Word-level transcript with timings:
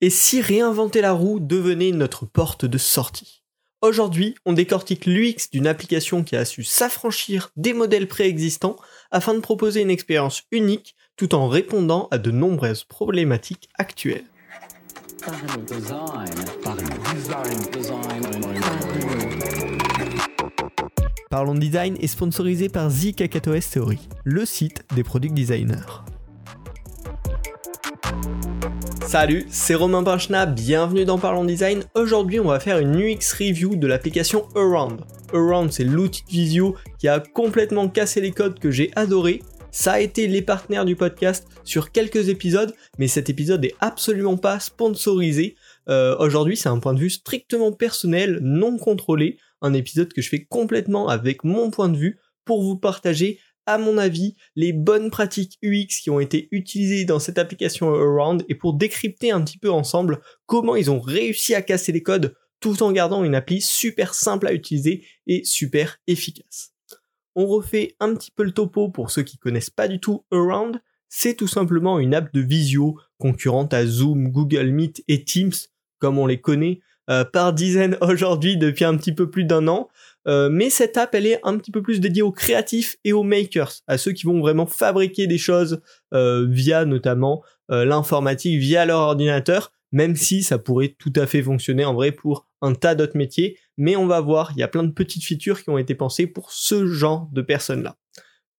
Et 0.00 0.10
si 0.10 0.40
réinventer 0.40 1.00
la 1.00 1.10
roue 1.10 1.40
devenait 1.40 1.90
notre 1.90 2.24
porte 2.24 2.64
de 2.64 2.78
sortie? 2.78 3.42
Aujourd'hui, 3.82 4.36
on 4.44 4.52
décortique 4.52 5.06
l'UX 5.06 5.50
d'une 5.50 5.66
application 5.66 6.22
qui 6.22 6.36
a 6.36 6.44
su 6.44 6.62
s'affranchir 6.62 7.50
des 7.56 7.72
modèles 7.72 8.06
préexistants 8.06 8.76
afin 9.10 9.34
de 9.34 9.40
proposer 9.40 9.80
une 9.80 9.90
expérience 9.90 10.44
unique 10.52 10.94
tout 11.16 11.34
en 11.34 11.48
répondant 11.48 12.06
à 12.12 12.18
de 12.18 12.30
nombreuses 12.30 12.84
problématiques 12.84 13.70
actuelles. 13.76 14.26
Parlons 21.28 21.54
Design 21.54 21.96
est 22.00 22.06
sponsorisé 22.06 22.68
par 22.68 22.88
The 22.88 23.16
Kakatoes 23.16 23.68
Theory, 23.72 24.08
le 24.22 24.46
site 24.46 24.84
des 24.94 25.02
product 25.02 25.34
designers. 25.34 26.04
Salut, 29.08 29.46
c'est 29.48 29.74
Romain 29.74 30.04
Pinchna, 30.04 30.44
bienvenue 30.44 31.06
dans 31.06 31.16
Parlons 31.16 31.46
Design. 31.46 31.82
Aujourd'hui, 31.94 32.40
on 32.40 32.48
va 32.48 32.60
faire 32.60 32.78
une 32.78 32.94
UX 32.94 33.32
review 33.38 33.74
de 33.74 33.86
l'application 33.86 34.46
Around. 34.54 35.00
Around, 35.32 35.72
c'est 35.72 35.84
l'outil 35.84 36.24
de 36.24 36.30
visio 36.30 36.76
qui 36.98 37.08
a 37.08 37.18
complètement 37.18 37.88
cassé 37.88 38.20
les 38.20 38.32
codes 38.32 38.58
que 38.58 38.70
j'ai 38.70 38.90
adoré. 38.96 39.42
Ça 39.70 39.92
a 39.92 40.00
été 40.00 40.26
les 40.26 40.42
partenaires 40.42 40.84
du 40.84 40.94
podcast 40.94 41.48
sur 41.64 41.90
quelques 41.90 42.28
épisodes, 42.28 42.74
mais 42.98 43.08
cet 43.08 43.30
épisode 43.30 43.64
est 43.64 43.74
absolument 43.80 44.36
pas 44.36 44.60
sponsorisé. 44.60 45.56
Euh, 45.88 46.14
aujourd'hui, 46.18 46.58
c'est 46.58 46.68
un 46.68 46.78
point 46.78 46.92
de 46.92 47.00
vue 47.00 47.08
strictement 47.08 47.72
personnel, 47.72 48.40
non 48.42 48.76
contrôlé, 48.76 49.38
un 49.62 49.72
épisode 49.72 50.12
que 50.12 50.20
je 50.20 50.28
fais 50.28 50.44
complètement 50.44 51.08
avec 51.08 51.44
mon 51.44 51.70
point 51.70 51.88
de 51.88 51.96
vue 51.96 52.18
pour 52.44 52.62
vous 52.62 52.76
partager 52.76 53.38
à 53.68 53.76
mon 53.76 53.98
avis, 53.98 54.34
les 54.56 54.72
bonnes 54.72 55.10
pratiques 55.10 55.58
UX 55.62 56.00
qui 56.02 56.08
ont 56.08 56.20
été 56.20 56.48
utilisées 56.52 57.04
dans 57.04 57.18
cette 57.18 57.36
application 57.36 57.92
Around 57.92 58.46
et 58.48 58.54
pour 58.54 58.72
décrypter 58.72 59.30
un 59.30 59.42
petit 59.42 59.58
peu 59.58 59.70
ensemble 59.70 60.20
comment 60.46 60.74
ils 60.74 60.90
ont 60.90 61.00
réussi 61.00 61.54
à 61.54 61.60
casser 61.60 61.92
les 61.92 62.02
codes 62.02 62.34
tout 62.60 62.82
en 62.82 62.92
gardant 62.92 63.24
une 63.24 63.34
appli 63.34 63.60
super 63.60 64.14
simple 64.14 64.46
à 64.46 64.54
utiliser 64.54 65.04
et 65.26 65.44
super 65.44 65.98
efficace. 66.06 66.72
On 67.34 67.46
refait 67.46 67.94
un 68.00 68.14
petit 68.14 68.30
peu 68.30 68.42
le 68.42 68.52
topo 68.52 68.88
pour 68.88 69.10
ceux 69.10 69.22
qui 69.22 69.36
connaissent 69.36 69.68
pas 69.68 69.86
du 69.86 70.00
tout 70.00 70.24
Around. 70.32 70.80
C'est 71.10 71.34
tout 71.34 71.46
simplement 71.46 71.98
une 71.98 72.14
app 72.14 72.32
de 72.32 72.40
visio 72.40 72.98
concurrente 73.18 73.74
à 73.74 73.84
Zoom, 73.84 74.30
Google 74.30 74.70
Meet 74.70 75.04
et 75.08 75.24
Teams 75.24 75.52
comme 75.98 76.18
on 76.18 76.26
les 76.26 76.40
connaît 76.40 76.80
euh, 77.10 77.24
par 77.24 77.52
dizaines 77.52 77.98
aujourd'hui 78.02 78.56
depuis 78.56 78.86
un 78.86 78.96
petit 78.96 79.12
peu 79.12 79.30
plus 79.30 79.44
d'un 79.44 79.68
an. 79.68 79.88
Euh, 80.28 80.50
mais 80.50 80.68
cette 80.68 80.96
app, 80.96 81.14
elle 81.14 81.26
est 81.26 81.40
un 81.42 81.56
petit 81.56 81.70
peu 81.70 81.82
plus 81.82 82.00
dédiée 82.00 82.22
aux 82.22 82.32
créatifs 82.32 82.96
et 83.04 83.12
aux 83.12 83.22
makers, 83.22 83.72
à 83.86 83.96
ceux 83.96 84.12
qui 84.12 84.26
vont 84.26 84.40
vraiment 84.40 84.66
fabriquer 84.66 85.26
des 85.26 85.38
choses 85.38 85.80
euh, 86.12 86.46
via 86.48 86.84
notamment 86.84 87.42
euh, 87.70 87.84
l'informatique, 87.84 88.58
via 88.60 88.84
leur 88.84 89.00
ordinateur, 89.00 89.72
même 89.90 90.16
si 90.16 90.42
ça 90.42 90.58
pourrait 90.58 90.94
tout 90.98 91.12
à 91.16 91.26
fait 91.26 91.42
fonctionner 91.42 91.84
en 91.86 91.94
vrai 91.94 92.12
pour 92.12 92.46
un 92.60 92.74
tas 92.74 92.94
d'autres 92.94 93.16
métiers. 93.16 93.58
Mais 93.78 93.96
on 93.96 94.06
va 94.06 94.20
voir, 94.20 94.52
il 94.54 94.60
y 94.60 94.62
a 94.62 94.68
plein 94.68 94.82
de 94.82 94.92
petites 94.92 95.24
features 95.24 95.62
qui 95.62 95.70
ont 95.70 95.78
été 95.78 95.94
pensées 95.94 96.26
pour 96.26 96.52
ce 96.52 96.86
genre 96.86 97.30
de 97.32 97.40
personnes-là. 97.40 97.96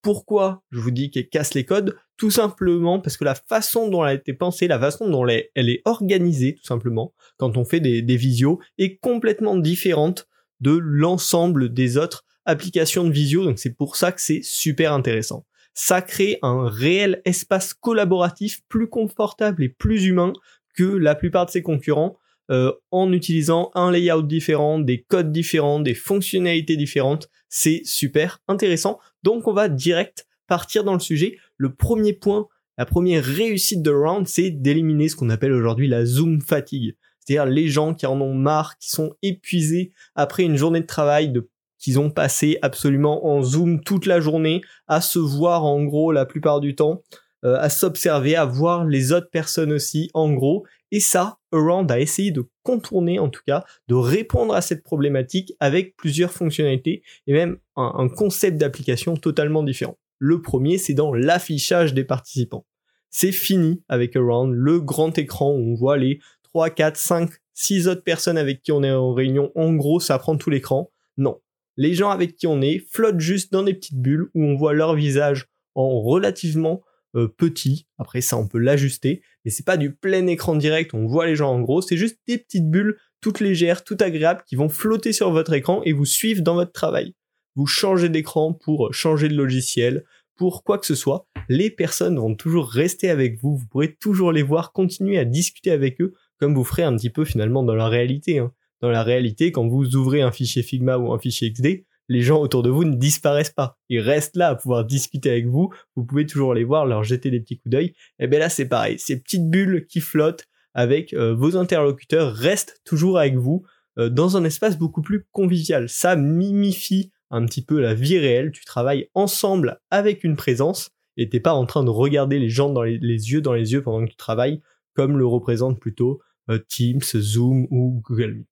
Pourquoi 0.02 0.64
je 0.72 0.80
vous 0.80 0.92
dis 0.92 1.12
qu'elle 1.12 1.28
casse 1.28 1.54
les 1.54 1.66
codes? 1.66 1.96
Tout 2.18 2.32
simplement 2.32 3.00
parce 3.00 3.18
que 3.18 3.26
la 3.26 3.36
façon 3.36 3.90
dont 3.90 4.04
elle 4.04 4.12
a 4.12 4.14
été 4.14 4.34
pensée, 4.34 4.68
la 4.68 4.80
façon 4.80 5.10
dont 5.10 5.28
elle 5.28 5.70
est, 5.70 5.82
organisée, 5.86 6.56
tout 6.56 6.64
simplement, 6.64 7.14
quand 7.38 7.58
on 7.58 7.66
fait 7.66 7.82
des, 7.82 8.02
des 8.02 8.16
visios, 8.16 8.60
est 8.78 8.98
complètement 8.98 9.58
différente 9.58 10.26
de 10.62 10.72
l'ensemble 10.72 11.74
des 11.74 11.98
autres 11.98 12.26
applications 12.46 13.04
de 13.04 13.12
visio. 13.12 13.44
Donc 13.44 13.60
c'est 13.60 13.76
pour 13.76 13.96
ça 13.96 14.12
que 14.12 14.22
c'est 14.22 14.42
super 14.44 14.94
intéressant. 14.94 15.46
Ça 15.74 16.02
crée 16.02 16.40
un 16.42 16.68
réel 16.68 17.22
espace 17.26 17.74
collaboratif 17.74 18.62
plus 18.68 18.90
confortable 18.90 19.64
et 19.64 19.70
plus 19.70 20.06
humain 20.06 20.34
que 20.76 20.84
la 20.84 21.16
plupart 21.16 21.46
de 21.46 21.52
ses 21.52 21.62
concurrents 21.62 22.18
euh, 22.52 22.74
en 22.90 23.14
utilisant 23.14 23.70
un 23.76 23.92
layout 23.92 24.24
différent, 24.24 24.80
des 24.80 25.04
codes 25.04 25.32
différents, 25.32 25.80
des 25.80 25.94
fonctionnalités 25.94 26.78
différentes. 26.78 27.30
C'est 27.48 27.82
super 27.86 28.40
intéressant. 28.48 29.00
Donc 29.24 29.48
on 29.48 29.54
va 29.54 29.70
direct 29.70 30.26
partir 30.48 30.84
dans 30.84 30.94
le 30.94 31.00
sujet. 31.00 31.38
Le 31.58 31.74
premier 31.74 32.14
point, 32.14 32.48
la 32.80 32.86
première 32.86 33.24
réussite 33.24 33.84
de 33.84 33.92
Round, 33.92 34.28
c'est 34.28 34.50
d'éliminer 34.50 35.10
ce 35.10 35.16
qu'on 35.16 35.30
appelle 35.30 35.52
aujourd'hui 35.52 35.88
la 35.88 36.06
zoom 36.06 36.42
fatigue 36.42 36.96
c'est-à-dire 37.30 37.46
les 37.46 37.68
gens 37.68 37.94
qui 37.94 38.08
en 38.08 38.20
ont 38.22 38.34
marre, 38.34 38.80
qui 38.80 38.90
sont 38.90 39.14
épuisés 39.22 39.92
après 40.16 40.44
une 40.44 40.56
journée 40.56 40.80
de 40.80 40.88
travail, 40.88 41.30
de, 41.30 41.48
qu'ils 41.78 42.00
ont 42.00 42.10
passé 42.10 42.58
absolument 42.64 43.28
en 43.28 43.44
zoom 43.44 43.84
toute 43.84 44.08
la 44.08 44.20
journée, 44.20 44.62
à 44.88 45.00
se 45.00 45.20
voir 45.20 45.64
en 45.64 45.84
gros 45.84 46.12
la 46.12 46.26
plupart 46.26 46.60
du 46.60 46.74
temps, 46.74 47.04
euh, 47.46 47.56
à 47.60 47.70
s'observer, 47.70 48.36
à 48.36 48.46
voir 48.46 48.84
les 48.84 49.12
autres 49.12 49.30
personnes 49.30 49.72
aussi 49.72 50.10
en 50.16 50.34
gros. 50.34 50.66
Et 50.92 51.00
ça, 51.00 51.38
Around 51.54 51.92
a 51.92 52.00
essayé 52.00 52.32
de 52.32 52.50
contourner 52.64 53.20
en 53.20 53.30
tout 53.30 53.44
cas, 53.46 53.64
de 53.88 53.94
répondre 53.94 54.56
à 54.56 54.62
cette 54.62 54.84
problématique 54.84 55.54
avec 55.60 55.96
plusieurs 55.98 56.32
fonctionnalités 56.32 57.04
et 57.28 57.34
même 57.34 57.60
un, 57.76 57.94
un 57.96 58.10
concept 58.10 58.58
d'application 58.58 59.16
totalement 59.16 59.62
différent. 59.62 60.00
Le 60.18 60.42
premier, 60.42 60.80
c'est 60.80 60.96
dans 60.96 61.14
l'affichage 61.14 61.94
des 61.94 62.06
participants. 62.06 62.66
C'est 63.12 63.32
fini 63.32 63.84
avec 63.88 64.16
Around, 64.16 64.54
le 64.54 64.80
grand 64.80 65.16
écran 65.18 65.52
où 65.52 65.72
on 65.72 65.76
voit 65.76 65.98
les 65.98 66.20
3, 66.50 66.70
4, 66.70 66.98
5, 66.98 67.30
6 67.54 67.88
autres 67.88 68.04
personnes 68.04 68.38
avec 68.38 68.62
qui 68.62 68.72
on 68.72 68.84
est 68.84 68.92
en 68.92 69.14
réunion, 69.14 69.52
en 69.56 69.74
gros, 69.74 70.00
ça 70.00 70.18
prend 70.20 70.38
tout 70.38 70.50
l'écran. 70.50 70.92
Non. 71.18 71.40
Les 71.78 71.94
gens 71.94 72.10
avec 72.10 72.36
qui 72.36 72.48
on 72.48 72.62
est 72.62 72.80
flottent 72.92 73.20
juste 73.20 73.52
dans 73.52 73.64
des 73.64 73.74
petites 73.74 74.02
bulles 74.02 74.30
où 74.34 74.44
on 74.44 74.56
voit 74.56 74.74
leur 74.74 74.96
visage 74.96 75.48
en 75.76 76.02
relativement 76.02 76.82
euh, 77.16 77.28
petit. 77.28 77.88
Après 77.98 78.22
ça, 78.22 78.38
on 78.38 78.48
peut 78.48 78.60
l'ajuster, 78.60 79.22
mais 79.44 79.52
c'est 79.52 79.66
pas 79.66 79.78
du 79.78 79.94
plein 79.94 80.28
écran 80.28 80.56
direct. 80.56 80.94
On 80.94 81.08
voit 81.08 81.26
les 81.26 81.36
gens 81.36 81.52
en 81.52 81.62
gros. 81.62 81.82
C'est 81.82 81.98
juste 81.98 82.20
des 82.28 82.38
petites 82.38 82.70
bulles 82.70 82.98
toutes 83.22 83.40
légères, 83.40 83.84
toutes 83.84 84.02
agréables 84.02 84.44
qui 84.46 84.56
vont 84.56 84.70
flotter 84.70 85.12
sur 85.12 85.32
votre 85.32 85.54
écran 85.54 85.82
et 85.84 85.94
vous 85.94 86.06
suivre 86.06 86.42
dans 86.42 86.56
votre 86.56 86.72
travail. 86.72 87.16
Vous 87.56 87.66
changez 87.66 88.10
d'écran 88.10 88.54
pour 88.54 88.94
changer 88.94 89.28
de 89.28 89.36
logiciel, 89.36 90.06
pour 90.38 90.64
quoi 90.64 90.78
que 90.78 90.86
ce 90.86 90.96
soit. 90.96 91.28
Les 91.50 91.70
personnes 91.70 92.18
vont 92.18 92.36
toujours 92.36 92.70
rester 92.70 93.10
avec 93.10 93.38
vous. 93.42 93.58
Vous 93.58 93.68
pourrez 93.68 93.96
toujours 93.96 94.32
les 94.32 94.44
voir, 94.44 94.72
continuer 94.72 95.18
à 95.18 95.26
discuter 95.26 95.72
avec 95.72 96.00
eux 96.00 96.14
comme 96.40 96.56
vous 96.56 96.64
ferez 96.64 96.84
un 96.84 96.96
petit 96.96 97.10
peu 97.10 97.26
finalement 97.26 97.64
dans 97.64 97.76
la 97.76 97.88
réalité. 97.88 98.40
Hein. 98.40 98.52
Dans 98.82 98.90
la 98.90 99.04
réalité, 99.04 99.52
quand 99.52 99.68
vous 99.68 99.96
ouvrez 99.96 100.22
un 100.22 100.32
fichier 100.32 100.64
Figma 100.64 100.98
ou 100.98 101.12
un 101.12 101.20
fichier 101.20 101.52
XD, 101.52 101.86
les 102.08 102.22
gens 102.22 102.42
autour 102.42 102.64
de 102.64 102.70
vous 102.70 102.86
ne 102.86 102.96
disparaissent 102.96 103.52
pas. 103.52 103.78
Ils 103.90 104.00
restent 104.00 104.36
là 104.36 104.50
à 104.50 104.56
pouvoir 104.56 104.84
discuter 104.84 105.30
avec 105.30 105.48
vous. 105.48 105.72
Vous 105.96 106.06
pouvez 106.06 106.26
toujours 106.26 106.54
les 106.54 106.64
voir, 106.64 106.86
leur 106.86 107.04
jeter 107.04 107.30
des 107.30 107.40
petits 107.40 107.58
coups 107.60 107.72
d'œil. 107.72 107.94
Et 108.20 108.28
bien 108.28 108.40
là, 108.40 108.50
c'est 108.50 108.68
pareil. 108.68 108.98
Ces 108.98 109.20
petites 109.20 109.50
bulles 109.50 109.86
qui 109.88 110.00
flottent 110.00 110.46
avec 110.74 111.14
euh, 111.14 111.36
vos 111.36 111.56
interlocuteurs 111.56 112.34
restent 112.34 112.82
toujours 112.84 113.20
avec 113.20 113.36
vous 113.36 113.64
euh, 114.00 114.10
dans 114.10 114.38
un 114.38 114.44
espace 114.44 114.78
beaucoup 114.78 115.02
plus 115.02 115.28
convivial. 115.32 115.88
Ça 115.88 116.16
mimifie 116.16 117.12
un 117.32 117.46
petit 117.46 117.64
peu 117.64 117.80
la 117.80 117.94
vie 117.94 118.18
réelle. 118.18 118.52
Tu 118.52 118.66
travailles 118.66 119.10
ensemble 119.14 119.80
avec 119.92 120.24
une 120.24 120.36
présence 120.36 120.90
et 121.18 121.30
t'es 121.30 121.40
pas 121.40 121.54
en 121.54 121.66
train 121.66 121.84
de 121.84 121.90
regarder 121.90 122.40
les 122.40 122.50
gens 122.50 122.70
dans 122.70 122.84
les, 122.84 122.98
yeux 122.98 123.42
dans 123.42 123.54
les 123.54 123.74
yeux 123.74 123.84
pendant 123.84 124.06
que 124.06 124.12
tu 124.12 124.18
travailles 124.18 124.62
comme 124.96 125.18
le 125.18 125.26
représente 125.26 125.80
plutôt 125.80 126.22
Teams, 126.58 127.02
Zoom 127.02 127.68
ou 127.70 128.02
Google 128.04 128.34
Meet. 128.34 128.48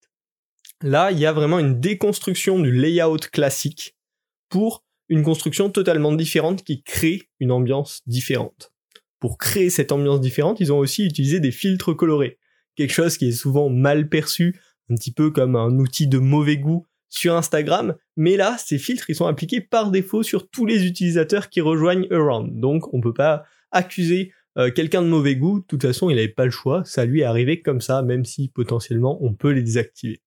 Là, 0.81 1.12
il 1.12 1.19
y 1.19 1.25
a 1.25 1.34
vraiment 1.34 1.59
une 1.59 1.80
déconstruction 1.80 2.59
du 2.59 2.72
layout 2.72 3.30
classique 3.31 3.96
pour 4.50 4.84
une 5.09 5.24
construction 5.24 5.69
totalement 5.69 6.13
différente 6.13 6.63
qui 6.63 6.84
crée 6.84 7.30
une 7.40 7.52
ambiance 7.52 8.02
différente. 8.06 8.74
Pour 9.19 9.38
créer 9.38 9.69
cette 9.69 9.91
ambiance 9.91 10.22
différente, 10.22 10.59
ils 10.59 10.72
ont 10.72 10.78
aussi 10.78 11.06
utilisé 11.06 11.40
des 11.40 11.52
filtres 11.52 11.96
colorés, 11.96 12.38
quelque 12.75 12.94
chose 12.94 13.18
qui 13.18 13.30
est 13.30 13.31
souvent 13.31 13.69
mal 13.69 14.09
perçu, 14.09 14.59
un 14.90 14.96
petit 14.96 15.12
peu 15.12 15.31
comme 15.31 15.56
un 15.56 15.79
outil 15.79 16.08
de 16.08 16.19
mauvais 16.19 16.58
goût 16.58 16.85
sur 17.09 17.35
Instagram, 17.35 17.96
mais 18.16 18.35
là, 18.35 18.58
ces 18.58 18.78
filtres, 18.78 19.09
ils 19.09 19.16
sont 19.16 19.25
appliqués 19.25 19.62
par 19.62 19.91
défaut 19.91 20.24
sur 20.24 20.50
tous 20.50 20.66
les 20.66 20.85
utilisateurs 20.85 21.50
qui 21.50 21.62
rejoignent 21.62 22.08
Around. 22.12 22.59
Donc, 22.59 22.94
on 22.94 23.02
peut 23.02 23.14
pas 23.14 23.46
accuser 23.72 24.34
euh, 24.57 24.72
quelqu'un 24.72 25.01
de 25.01 25.07
mauvais 25.07 25.35
goût, 25.35 25.59
de 25.59 25.66
toute 25.66 25.84
façon, 25.84 26.09
il 26.09 26.16
n'avait 26.16 26.28
pas 26.28 26.45
le 26.45 26.51
choix, 26.51 26.84
ça 26.85 27.06
lui 27.06 27.22
est 27.22 27.25
arrivé 27.25 27.62
comme 27.62 27.81
ça, 27.81 28.01
même 28.01 28.25
si 28.25 28.50
potentiellement 28.50 29.17
on 29.22 29.34
peut 29.34 29.52
les 29.52 29.61
désactiver. 29.61 30.22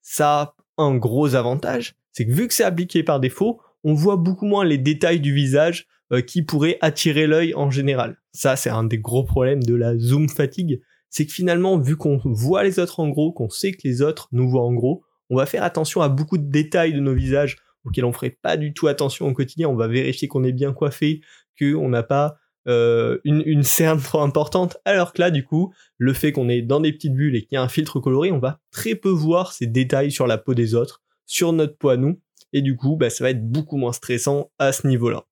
Ça 0.00 0.40
a 0.40 0.54
un 0.78 0.96
gros 0.96 1.34
avantage, 1.34 1.94
c'est 2.12 2.26
que 2.26 2.32
vu 2.32 2.46
que 2.48 2.54
c'est 2.54 2.64
appliqué 2.64 3.02
par 3.02 3.20
défaut, 3.20 3.60
on 3.82 3.94
voit 3.94 4.16
beaucoup 4.16 4.46
moins 4.46 4.64
les 4.64 4.78
détails 4.78 5.20
du 5.20 5.34
visage 5.34 5.86
euh, 6.12 6.20
qui 6.20 6.42
pourraient 6.42 6.78
attirer 6.80 7.26
l'œil 7.26 7.54
en 7.54 7.70
général. 7.70 8.16
Ça, 8.32 8.56
c'est 8.56 8.70
un 8.70 8.84
des 8.84 8.98
gros 8.98 9.24
problèmes 9.24 9.62
de 9.62 9.74
la 9.74 9.96
zoom 9.98 10.28
fatigue, 10.28 10.80
c'est 11.10 11.26
que 11.26 11.32
finalement, 11.32 11.78
vu 11.78 11.96
qu'on 11.96 12.20
voit 12.24 12.64
les 12.64 12.78
autres 12.78 13.00
en 13.00 13.08
gros, 13.08 13.32
qu'on 13.32 13.48
sait 13.48 13.72
que 13.72 13.82
les 13.84 14.02
autres 14.02 14.28
nous 14.32 14.48
voient 14.48 14.64
en 14.64 14.72
gros, 14.72 15.04
on 15.30 15.36
va 15.36 15.46
faire 15.46 15.62
attention 15.62 16.00
à 16.00 16.08
beaucoup 16.08 16.38
de 16.38 16.50
détails 16.50 16.92
de 16.92 17.00
nos 17.00 17.14
visages 17.14 17.56
auxquels 17.84 18.04
on 18.04 18.12
ferait 18.12 18.36
pas 18.42 18.56
du 18.56 18.72
tout 18.72 18.88
attention 18.88 19.28
au 19.28 19.32
quotidien. 19.32 19.68
On 19.68 19.76
va 19.76 19.88
vérifier 19.88 20.28
qu'on 20.28 20.44
est 20.44 20.52
bien 20.52 20.72
coiffé, 20.72 21.20
qu'on 21.58 21.88
n'a 21.88 22.02
pas 22.02 22.36
euh, 22.66 23.18
une, 23.24 23.42
une 23.44 23.62
cerne 23.62 24.00
trop 24.00 24.20
importante, 24.20 24.76
alors 24.84 25.12
que 25.12 25.20
là, 25.20 25.30
du 25.30 25.44
coup, 25.44 25.72
le 25.98 26.12
fait 26.12 26.32
qu'on 26.32 26.48
est 26.48 26.62
dans 26.62 26.80
des 26.80 26.92
petites 26.92 27.14
bulles 27.14 27.36
et 27.36 27.42
qu'il 27.42 27.56
y 27.56 27.56
a 27.56 27.62
un 27.62 27.68
filtre 27.68 28.00
coloré, 28.00 28.32
on 28.32 28.38
va 28.38 28.60
très 28.70 28.94
peu 28.94 29.10
voir 29.10 29.52
ces 29.52 29.66
détails 29.66 30.10
sur 30.10 30.26
la 30.26 30.38
peau 30.38 30.54
des 30.54 30.74
autres, 30.74 31.02
sur 31.26 31.52
notre 31.52 31.76
peau 31.76 31.90
à 31.90 31.96
nous, 31.96 32.20
et 32.52 32.62
du 32.62 32.76
coup, 32.76 32.96
bah, 32.96 33.10
ça 33.10 33.24
va 33.24 33.30
être 33.30 33.46
beaucoup 33.46 33.76
moins 33.76 33.92
stressant 33.92 34.50
à 34.58 34.72
ce 34.72 34.86
niveau-là. 34.86 35.26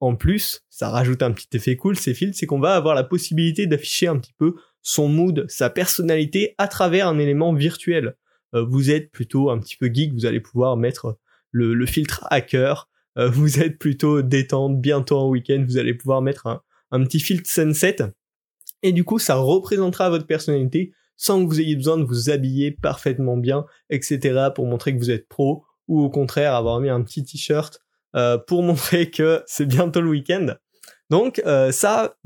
En 0.00 0.16
plus, 0.16 0.64
ça 0.68 0.90
rajoute 0.90 1.22
un 1.22 1.32
petit 1.32 1.48
effet 1.56 1.76
cool, 1.76 1.96
ces 1.96 2.14
filtres, 2.14 2.36
c'est 2.36 2.46
qu'on 2.46 2.60
va 2.60 2.74
avoir 2.74 2.94
la 2.94 3.04
possibilité 3.04 3.66
d'afficher 3.66 4.08
un 4.08 4.18
petit 4.18 4.34
peu 4.36 4.56
son 4.82 5.08
mood, 5.08 5.46
sa 5.48 5.70
personnalité 5.70 6.54
à 6.58 6.68
travers 6.68 7.08
un 7.08 7.18
élément 7.18 7.54
virtuel. 7.54 8.16
Euh, 8.54 8.64
vous 8.64 8.90
êtes 8.90 9.10
plutôt 9.10 9.50
un 9.50 9.58
petit 9.58 9.76
peu 9.76 9.90
geek, 9.92 10.12
vous 10.12 10.26
allez 10.26 10.40
pouvoir 10.40 10.76
mettre 10.76 11.18
le, 11.52 11.86
filtre 11.86 12.26
hacker. 12.30 12.88
Euh, 13.18 13.28
vous 13.28 13.60
êtes 13.60 13.78
plutôt 13.78 14.22
détente, 14.22 14.80
bientôt 14.80 15.18
en 15.18 15.28
week-end, 15.28 15.64
vous 15.66 15.78
allez 15.78 15.94
pouvoir 15.94 16.22
mettre 16.22 16.46
un, 16.90 17.04
petit 17.04 17.20
filtre 17.20 17.48
sunset. 17.48 17.96
Et 18.82 18.92
du 18.92 19.04
coup, 19.04 19.18
ça 19.18 19.36
représentera 19.36 20.10
votre 20.10 20.26
personnalité 20.26 20.92
sans 21.16 21.42
que 21.42 21.48
vous 21.48 21.60
ayez 21.60 21.76
besoin 21.76 21.98
de 21.98 22.04
vous 22.04 22.30
habiller 22.30 22.72
parfaitement 22.72 23.36
bien, 23.36 23.64
etc. 23.90 24.48
pour 24.54 24.66
montrer 24.66 24.94
que 24.94 24.98
vous 24.98 25.10
êtes 25.10 25.28
pro 25.28 25.64
ou 25.88 26.00
au 26.00 26.10
contraire 26.10 26.54
avoir 26.54 26.80
mis 26.80 26.88
un 26.88 27.02
petit 27.02 27.22
t-shirt 27.22 27.80
euh, 28.16 28.38
pour 28.38 28.62
montrer 28.62 29.10
que 29.10 29.42
c'est 29.46 29.66
bientôt 29.66 30.00
le 30.00 30.10
week-end. 30.10 30.54
Donc 31.10 31.40
euh, 31.46 31.70
ça, 31.70 32.16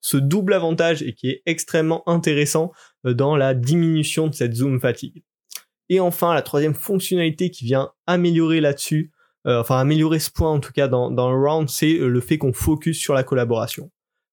ce 0.00 0.16
double 0.16 0.52
avantage 0.52 1.02
et 1.02 1.14
qui 1.14 1.30
est 1.30 1.42
extrêmement 1.46 2.06
intéressant 2.08 2.72
dans 3.04 3.36
la 3.36 3.54
diminution 3.54 4.26
de 4.26 4.34
cette 4.34 4.54
zoom 4.54 4.80
fatigue. 4.80 5.24
Et 5.88 6.00
enfin, 6.00 6.34
la 6.34 6.42
troisième 6.42 6.74
fonctionnalité 6.74 7.50
qui 7.50 7.64
vient 7.64 7.92
améliorer 8.06 8.60
là-dessus, 8.60 9.12
enfin 9.44 9.78
améliorer 9.78 10.18
ce 10.18 10.30
point 10.30 10.50
en 10.50 10.60
tout 10.60 10.72
cas 10.72 10.88
dans, 10.88 11.10
dans 11.10 11.30
le 11.30 11.36
round, 11.36 11.68
c'est 11.68 11.94
le 11.94 12.20
fait 12.20 12.38
qu'on 12.38 12.52
focus 12.52 12.98
sur 12.98 13.14
la 13.14 13.24
collaboration. 13.24 13.90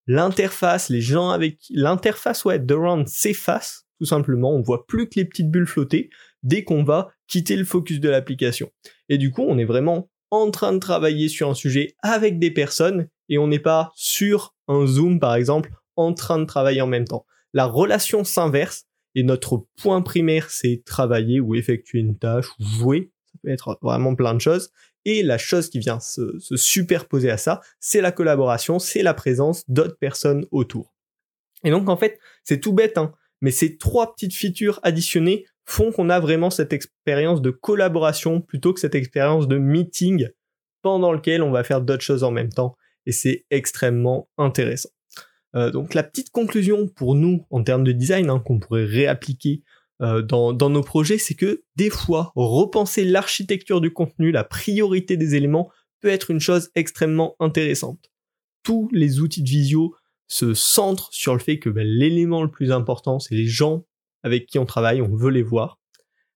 L'interface, 0.08 0.90
les 0.90 1.02
gens 1.02 1.30
avec 1.30 1.60
l'interface 1.70 2.46
ouais, 2.46 2.60
de 2.60 2.74
round 2.74 3.08
s'efface 3.08 3.86
tout 4.00 4.06
simplement. 4.06 4.52
On 4.54 4.62
voit 4.62 4.88
plus 4.88 5.08
que 5.08 5.20
les 5.20 5.26
petites 5.26 5.52
bulles 5.52 5.68
flotter 5.68 6.10
dès 6.42 6.64
qu'on 6.64 6.84
va 6.84 7.12
quitter 7.28 7.56
le 7.56 7.66
focus 7.66 8.00
de 8.00 8.10
l'application. 8.10 8.72
Et 9.10 9.18
du 9.18 9.32
coup, 9.32 9.46
on 9.48 9.58
est 9.58 9.66
vraiment 9.66 10.10
en 10.32 10.50
train 10.52 10.74
de 10.74 10.80
travailler 10.80 11.28
sur 11.28 11.50
un 11.50 11.54
sujet 11.54 11.96
avec 12.02 12.40
des 12.40 12.52
personnes 12.52 13.10
et 13.28 13.38
on 13.38 13.48
n'est 13.48 13.60
pas 13.60 13.92
sur 13.96 14.56
un 14.68 14.86
Zoom, 14.86 15.20
par 15.20 15.36
exemple, 15.36 15.72
en 15.96 16.14
train 16.14 16.40
de 16.40 16.46
travailler 16.46 16.82
en 16.82 16.88
même 16.88 17.06
temps. 17.06 17.26
La 17.54 17.66
relation 17.66 18.24
s'inverse 18.24 18.86
et 19.16 19.24
notre 19.24 19.66
point 19.82 20.02
primaire, 20.02 20.50
c'est 20.50 20.84
travailler 20.86 21.40
ou 21.40 21.56
effectuer 21.56 22.00
une 22.00 22.18
tâche 22.18 22.48
ou 22.60 22.64
jouer. 22.64 23.12
Ça 23.26 23.40
peut 23.44 23.50
être 23.50 23.78
vraiment 23.82 24.16
plein 24.16 24.34
de 24.34 24.42
choses. 24.42 24.72
Et 25.06 25.24
la 25.24 25.38
chose 25.38 25.69
qui 25.69 25.80
vient 25.80 26.00
se, 26.00 26.38
se 26.40 26.57
superposer 26.57 27.30
à 27.30 27.38
ça, 27.38 27.62
c'est 27.80 28.01
la 28.01 28.12
collaboration, 28.12 28.80
c'est 28.80 29.04
la 29.04 29.13
présence 29.13 29.63
d'autres 29.69 29.98
personnes 29.98 30.46
autour. 30.51 30.94
Et 31.63 31.72
donc, 31.72 31.90
en 31.90 31.98
fait, 31.98 32.19
c'est 32.44 32.60
tout 32.60 32.74
bête, 32.74 32.98
hein, 32.98 33.13
mais 33.42 33.51
ces 33.51 33.78
trois 33.78 34.13
petites 34.13 34.34
features 34.34 34.80
additionnées 34.84 35.46
font 35.66 35.92
qu'on 35.92 36.10
a 36.10 36.19
vraiment 36.19 36.50
cette 36.50 36.74
expérience 36.74 37.42
de 37.42 37.51
collaboration 37.51 38.42
plutôt 38.42 38.74
que 38.74 38.80
cette 38.80 38.96
expérience 38.96 39.48
de 39.48 39.57
meeting 39.57 40.30
pendant 40.81 41.12
lequel 41.12 41.44
on 41.44 41.52
va 41.52 41.63
faire 41.63 41.81
d'autres 41.81 42.04
choses 42.04 42.24
en 42.24 42.31
même 42.31 42.50
temps 42.50 42.75
et 43.06 43.12
c'est 43.12 43.45
extrêmement 43.50 44.30
intéressant. 44.38 44.90
Euh, 45.56 45.72
donc 45.72 45.94
la 45.94 46.04
petite 46.04 46.31
conclusion 46.31 46.88
pour 46.88 47.16
nous 47.16 47.45
en 47.50 47.63
termes 47.63 47.84
de 47.84 47.92
design 47.92 48.30
hein, 48.30 48.40
qu'on 48.40 48.60
pourrait 48.60 48.86
réappliquer 48.86 49.63
euh, 50.01 50.22
dans, 50.22 50.54
dans 50.54 50.69
nos 50.69 50.84
projets, 50.84 51.18
c'est 51.18 51.36
que 51.36 51.63
des 51.75 51.90
fois, 51.90 52.31
repenser 52.36 53.04
l'architecture 53.04 53.81
du 53.81 53.92
contenu, 53.92 54.31
la 54.31 54.44
priorité 54.44 55.18
des 55.18 55.36
éléments 55.36 55.69
peut 56.01 56.07
être 56.07 56.31
une 56.31 56.40
chose 56.40 56.72
extrêmement 56.75 57.36
intéressante. 57.40 58.10
Tous 58.63 58.90
les 58.92 59.19
outils 59.19 59.44
de 59.44 59.50
visio 59.50 59.96
se 60.28 60.54
centre 60.54 61.10
sur 61.12 61.34
le 61.34 61.40
fait 61.40 61.60
que 61.60 61.69
ben, 61.69 61.86
l'élément 61.86 62.44
le 62.44 62.51
plus 62.51 62.72
important, 62.72 63.19
c'est 63.19 63.36
les 63.36 63.48
gens 63.48 63.86
avec 64.24 64.46
qui 64.46 64.60
on 64.60 64.66
travaille, 64.66 65.01
on 65.01 65.16
veut 65.16 65.31
les 65.31 65.44
voir. 65.44 65.80